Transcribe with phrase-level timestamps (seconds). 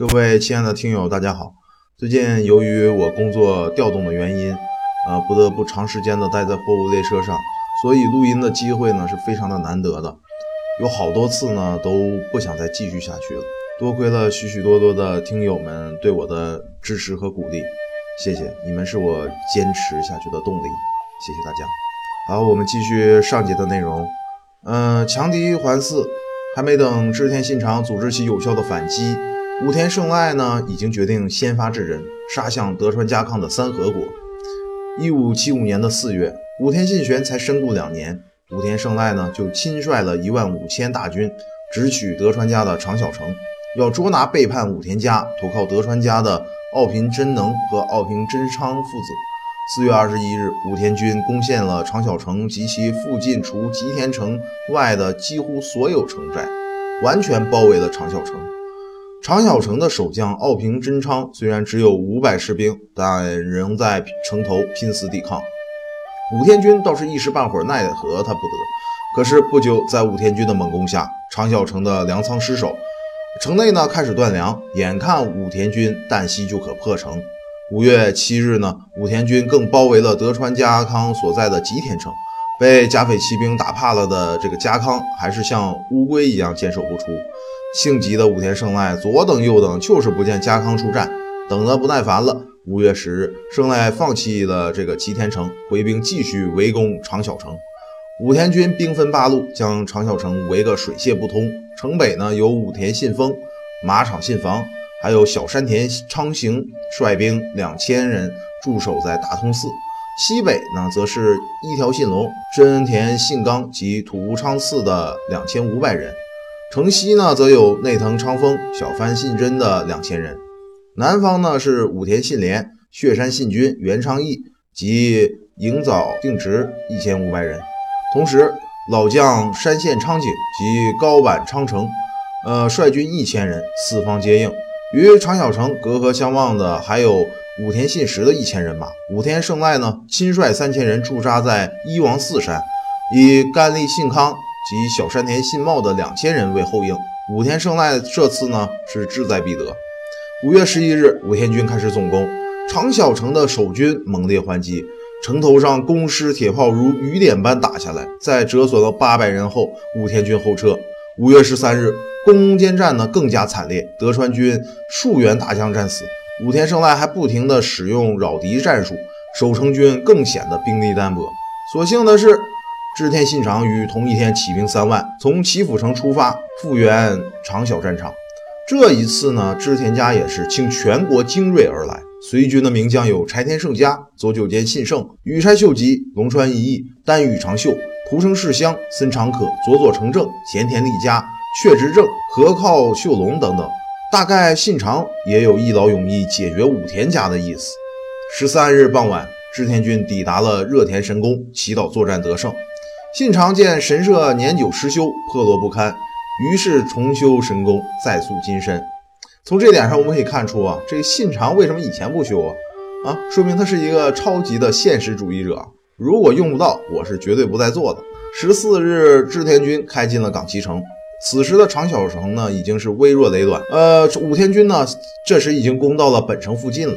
[0.00, 1.52] 各位亲爱的听友，大家好。
[1.98, 4.56] 最近由于我工作调动的原因，
[5.06, 7.36] 呃，不得不长时间的待在货物列车上，
[7.82, 10.16] 所以录音的机会呢是非常的难得的。
[10.80, 11.90] 有好多次呢都
[12.32, 13.42] 不想再继续下去了。
[13.78, 17.60] 多亏了许许多多的听友们对我的支持和鼓励，
[18.24, 20.66] 谢谢你们是我坚持下去的动力。
[21.26, 21.66] 谢谢大家。
[22.26, 24.08] 好，我们继续上节的内容。
[24.64, 26.06] 嗯，强敌环伺，
[26.56, 29.14] 还没等织田信长组织起有效的反击。
[29.62, 32.02] 武田胜赖呢，已经决定先发制人，
[32.34, 34.00] 杀向德川家康的三河国。
[34.98, 41.30] 一五七五年的四月，武田信玄才身故两年，武田胜赖呢就亲率了一万五千大军，
[41.74, 43.34] 直取德川家的长小城，
[43.78, 46.42] 要捉拿背叛武田家、投靠德川家的
[46.74, 49.12] 奥平真能和奥平真昌父子。
[49.76, 54.40] 四月二十一日，武田军攻陷了长小城及其附近除吉田城
[54.72, 56.48] 外的几乎所有城寨，
[57.02, 58.40] 完全包围了长小城。
[59.22, 65.38] 长小城的守将奥平真昌虽然只有五百士兵，但仍在城头拼死抵抗。
[66.34, 69.14] 武田军倒是一时半会儿奈何他不得。
[69.14, 72.74] 可是不久，在武田军的猛攻下，长小城的粮仓失守，
[73.42, 77.20] 城内呢开始断粮，眼看武田军旦夕就可破城。
[77.72, 82.10] 五月七日呢，武田军更包围了德川家康所在的吉田城，
[82.58, 87.04] 被甲斐骑兵打怕了的这个家康，还是像乌龟一样坚守不出。
[87.72, 91.08] 性急的武田胜赖左等右等，就是不见家康出战，
[91.48, 92.44] 等得不耐烦了。
[92.66, 97.56] 五月十日，胜赖放弃了这个吉田城，回兵继续围攻长小城。
[98.22, 101.48] 武田军兵分八路，将长小城围个水泄不通。
[101.78, 103.32] 城北呢，有武田信丰、
[103.86, 104.62] 马场信房，
[105.00, 106.62] 还有小山田昌行
[106.98, 108.30] 率兵两千人
[108.62, 109.68] 驻守在大通寺。
[110.18, 116.12] 西北呢，则是一条信龙、真田信纲及土屋昌次的两千五百人。
[116.72, 120.36] 城西呢，则有内藤昌丰、小幡信真的两千人；
[120.96, 124.38] 南方呢，是武田信廉、血山信军、袁昌义
[124.72, 127.58] 及营早定直一千五百人。
[128.14, 128.52] 同时，
[128.88, 130.28] 老将山县昌景
[130.60, 131.88] 及高坂昌成，
[132.46, 134.52] 呃，率军一千人，四方接应。
[134.94, 137.26] 与长小城隔河相望的，还有
[137.64, 138.86] 武田信实的一千人马。
[139.12, 142.62] 武田胜赖呢，亲率三千人驻扎在伊王寺山，
[143.16, 144.36] 以甘利信康。
[144.68, 146.94] 及小山田信茂的两千人为后应，
[147.32, 149.74] 武田胜赖这次呢是志在必得。
[150.44, 152.28] 五月十一日，武田军开始总攻
[152.68, 154.84] 长小城的守军猛烈还击，
[155.24, 160.78] 城头上弓矢铁炮如雨点般打下来，在折损了八百人后，武田军后撤。
[161.18, 161.92] 五月十三日，
[162.24, 164.60] 攻坚战呢更加惨烈，德川军
[164.90, 166.04] 数员大将战死，
[166.44, 168.94] 武田胜赖还不停地使用扰敌战术，
[169.38, 171.28] 守城军更显得兵力单薄。
[171.72, 172.38] 所幸的是。
[172.96, 178.12] 织田信长于同一天起兵三万，从岐阜城出发，复原长小战场。
[178.68, 187.72] 这一次呢，织田家也是倾全国精锐而来，随军的名将有柴田胜家、佐久间信胜、羽柴秀吉、龙川一义、丹羽长秀、
[188.10, 191.24] 蒲生世香、森长可、佐佐成正、前田利家、
[191.62, 193.66] 确直正、河靠秀隆等等。
[194.12, 197.70] 大概信长也有一劳永逸解决武田家的意思。
[198.36, 202.52] 十三日傍晚，织田军抵达了热田神宫，祈祷作战得胜。
[203.12, 205.92] 信长见神社年久失修，破落不堪，
[206.48, 208.80] 于是重修神宫，再塑金身。
[209.44, 212.54] 从这点上，我们可以看出啊，这个信长为什么以前不修啊？
[213.06, 215.60] 啊，说明他是一个超级的现实主义者。
[215.96, 218.00] 如果用不到，我是绝对不再做的。
[218.40, 220.80] 十四日，织田军开进了冈崎城，
[221.26, 223.60] 此时的长小城呢，已经是微弱雷短。
[223.72, 224.86] 呃，武田军呢，
[225.26, 226.94] 这时已经攻到了本城附近了。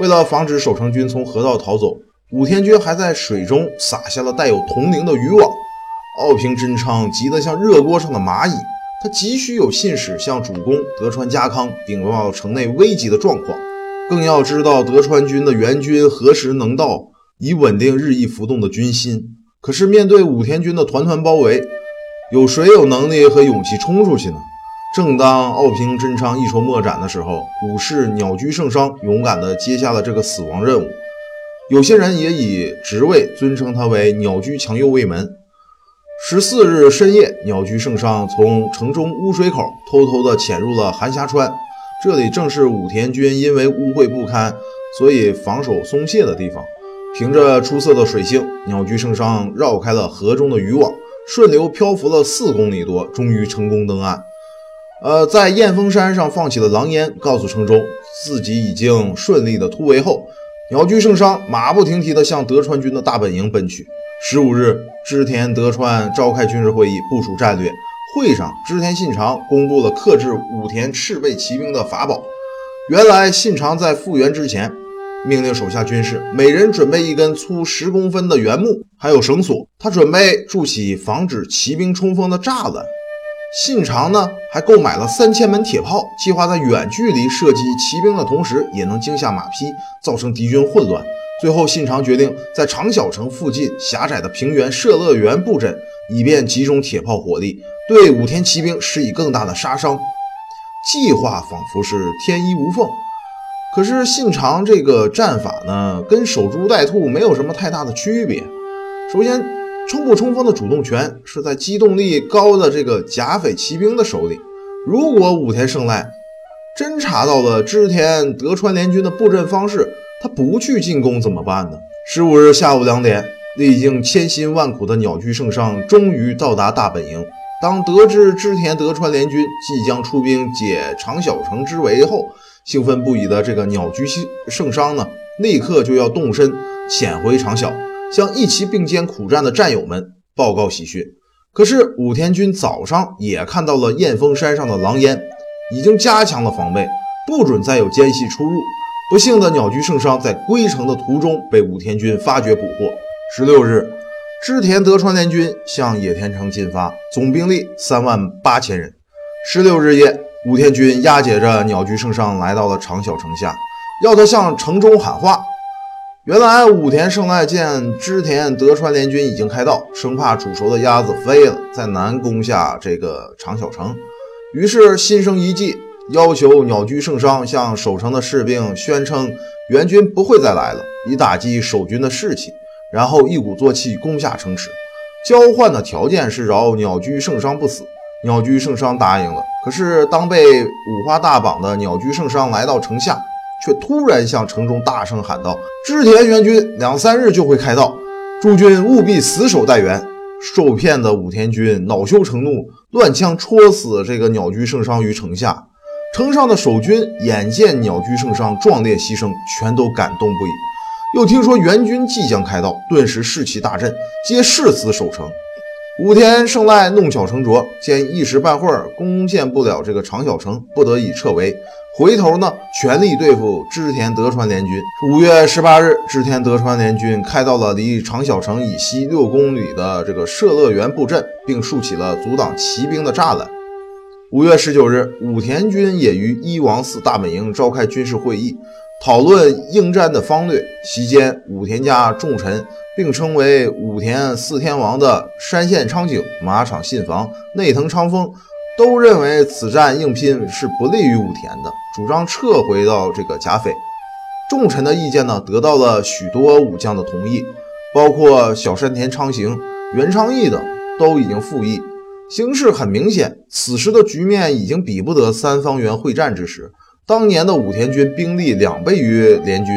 [0.00, 1.96] 为了防止守城军从河道逃走。
[2.32, 5.50] 武田军还在水中撒下了带有铜铃的渔网，
[6.18, 8.52] 奥平真昌急得像热锅上的蚂蚁，
[9.02, 13.58] 他急需有信使向主公德川家康禀报城内危急的状况，
[14.08, 19.36] 更要知道德川军的援军何时能到，以稳定日益浮动的军心。
[19.60, 21.62] 可是面对武田军的团团包围，
[22.32, 24.36] 有谁有能力和勇气冲出去呢？
[24.96, 30.88] 正当奥平真昌一筹莫展的时候，武士鸟居胜商勇敢地接下了这个死亡任务。
[31.70, 35.30] 有些人也以职位尊称他为鸟居强右卫门。
[36.28, 41.50] 十四日深夜，鸟居圣上从城中污水口偷偷地潜入了寒霞川，
[42.04, 44.54] 这里正是武田军因为污秽不堪，
[44.98, 46.62] 所以防守松懈的地方。
[47.16, 50.92] 凭着出色的水性，鸟居圣上绕开了河中的渔网，
[51.28, 54.22] 顺流漂浮了四公里多，终于成功登岸。
[55.02, 57.80] 呃，在燕峰山上放起了狼烟，告诉城中
[58.22, 60.26] 自己已经顺利的突围后。
[60.72, 63.86] 鸟居胜商马不停蹄地向德川军的大本营奔去。
[64.22, 64.74] 十五日，
[65.06, 67.70] 织田德川召开军事会议，部署战略。
[68.16, 72.24] 会上，织田信长公布了克制武田赤背骑兵的法宝。
[72.88, 74.72] 原来信长在复原之前，
[75.26, 79.68] 命令手下军士每人准备一根粗十公分的原木，还有绳索。
[79.78, 82.82] 他准备筑起防止骑兵冲锋的栅栏。
[83.52, 89.66] 信长呢，还购买了三千门铁炮，计划在远距离射击骑兵的同时，也能惊吓马匹，
[90.02, 91.04] 造成敌军混乱。
[91.38, 95.76] 最后，信长决定在长小城附近狭窄的平原设乐园布阵，
[96.14, 99.98] 以便集中铁炮火力，对武田骑兵施以更大的杀伤。
[100.90, 102.88] 计划仿佛是天衣无缝，
[103.76, 108.42] 可是信长这个战法呢，跟守株待兔没有什么太大的区别。
[109.12, 109.44] 首先，
[109.88, 114.38] 冲不冲锋的主动权是在机动力高的这个甲斐骑兵的手里。
[114.86, 116.10] 如果武田胜赖
[116.78, 119.92] 侦查到了织田德川联军的布阵方式，
[120.22, 121.76] 他不去进攻怎么办呢？
[122.06, 123.24] 十五日下午两点，
[123.58, 127.24] 历经千辛万苦的鸟居胜伤终于到达大本营。
[127.60, 132.24] 当得知织田德川联军即将出兵解长小城之围后，
[132.64, 134.04] 兴奋不已的这个鸟居
[134.48, 135.06] 胜商呢，
[135.38, 136.52] 立刻就要动身
[136.88, 137.72] 潜回长小。
[138.14, 141.02] 向一起并肩苦战的战友们报告喜讯。
[141.52, 145.20] 可是武田军早上也看到了燕峰山上的狼烟，
[145.74, 146.88] 已经加强了防备，
[147.26, 148.60] 不准再有奸细出入。
[149.10, 152.90] 不幸的鸟居胜商在归程的途中被武田军发觉捕获。
[153.36, 153.86] 十六日，
[154.42, 158.90] 织田德川联军向野田城进发，总兵力三万八千人。
[159.46, 163.54] 十六日夜，武田军押解着鸟居胜商来到了长小城下，
[164.02, 165.42] 要他向城中喊话。
[166.24, 173.92] 原来武田胜赖见织田德川联军已经开到，生怕煮熟的鸭子飞了，再难攻下这个长小城，
[174.54, 175.76] 于是心生一计，
[176.10, 179.32] 要求鸟居胜商向守城的士兵宣称
[179.70, 182.52] 援军不会再来了，以打击守军的士气，
[182.92, 184.70] 然后一鼓作气攻下城池。
[185.26, 187.82] 交换的条件是饶鸟居胜商不死。
[188.24, 189.42] 鸟居胜商答应了。
[189.64, 193.20] 可是当被五花大绑的鸟居胜商来到城下。
[193.64, 197.96] 却突然向城中大声喊道：“织田援军两三日就会开到，
[198.40, 200.02] 诸军务必死守待援。”
[200.56, 205.64] 受骗的武田军恼羞成怒，乱枪戳死这个鸟居圣伤于城下。
[206.16, 210.50] 城上的守军眼见鸟居圣伤壮烈牺牲，全都感动不已。
[211.16, 213.94] 又听说援军即将开到，顿时士气大振，
[214.28, 215.30] 皆誓死守城。
[216.02, 221.54] 武田胜赖弄巧成拙，见一时半会儿攻陷不了这个长小城，不得已撤围。
[221.96, 224.82] 回头呢，全力对付织田德川联军。
[225.12, 233.48] 五月十八日，织田德川联军开到了离长小城以西六公里的这个社乐园布阵，并竖起了阻挡骑兵的栅栏。
[234.32, 238.56] 五月十九日，武田军也于一王寺大本营召开军事会议，
[239.04, 240.64] 讨论应战的方略。
[240.84, 242.64] 席间，武田家重臣，
[242.96, 248.32] 并称为武田四天王的山县昌景、马场信房、内藤昌丰。
[248.78, 253.70] 都认为此战硬拼是不利于武田的，主张撤回到这个甲斐。
[254.48, 257.42] 重臣的意见呢，得到了许多武将的同意，
[257.94, 259.58] 包括小山田昌行、
[259.94, 260.58] 袁昌义等
[260.98, 261.80] 都已经附议。
[262.30, 266.72] 形势很明显，此时的局面已经比不得三方原会战之时。
[267.04, 269.74] 当年的武田军兵力两倍于联军，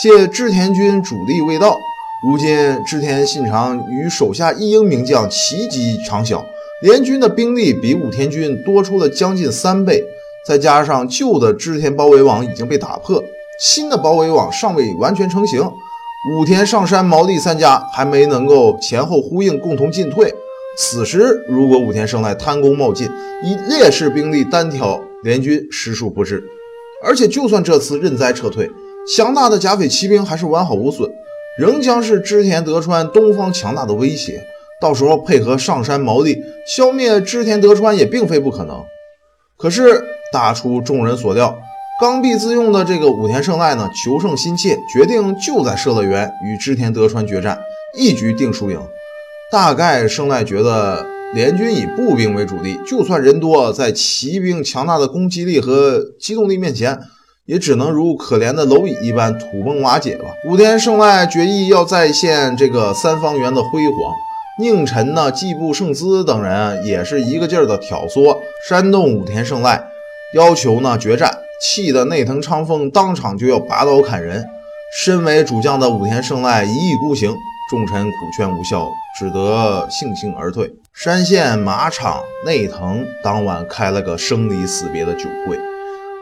[0.00, 1.76] 且织田军主力未到。
[2.24, 6.44] 如今织田信长与手下一营名将齐集长小。
[6.82, 10.04] 联军的兵力比武田军多出了将近三倍，
[10.46, 13.20] 再加上旧的织田包围网已经被打破，
[13.60, 20.32] 新的包围网尚未完全成型，武田上山毛利三家还没能够前后呼应，共同进退。
[20.78, 23.10] 此时如果武田胜赖贪功冒进，
[23.42, 26.44] 以劣势兵力单挑联军，实属不智。
[27.02, 28.70] 而且就算这次认栽撤退，
[29.16, 31.10] 强大的甲斐骑兵还是完好无损，
[31.58, 34.42] 仍将是织田德川东方强大的威胁。
[34.80, 38.82] 到时候配合上山毛利消灭织田德川也并非不可能。
[39.58, 40.02] 可是
[40.32, 41.54] 大出众人所料，
[42.00, 47.58] 刚愎自用的这个武田胜赖呢，求胜心切，决定就在社乐园与织田德川决战，
[47.94, 48.80] 一局定输赢。
[49.52, 56.98] 大概胜赖觉得联军以步兵为主力，就算人多，在骑兵强大的攻击力和机动力面前，
[57.46, 60.24] 也只能如可怜的蝼蚁一般土崩瓦解吧。
[60.48, 63.96] 武田胜赖决意要再现这个三方原的辉煌。
[64.58, 68.36] 宁臣呢、季布胜资等人也是一个劲儿的挑唆
[68.68, 69.80] 煽动武田胜赖，
[70.34, 71.32] 要求呢决战，
[71.62, 74.44] 气得内藤昌丰当场就要拔刀砍人。
[74.98, 77.32] 身为主将的武田胜赖一意孤行，
[77.70, 80.68] 众臣苦劝无效，只得悻悻而退。
[80.92, 85.56] 山县马场内藤当晚开了个生离死别的酒会，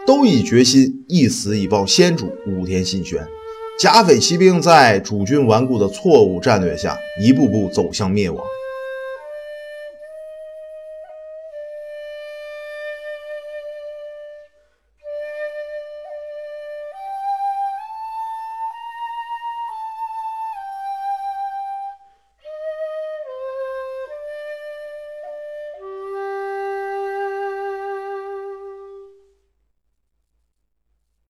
[0.06, 3.26] 都已决心一死以报先主武田信玄。
[3.80, 8.44] 甲斐骑兵在主君顽固的错误战略下，一步步走向灭亡。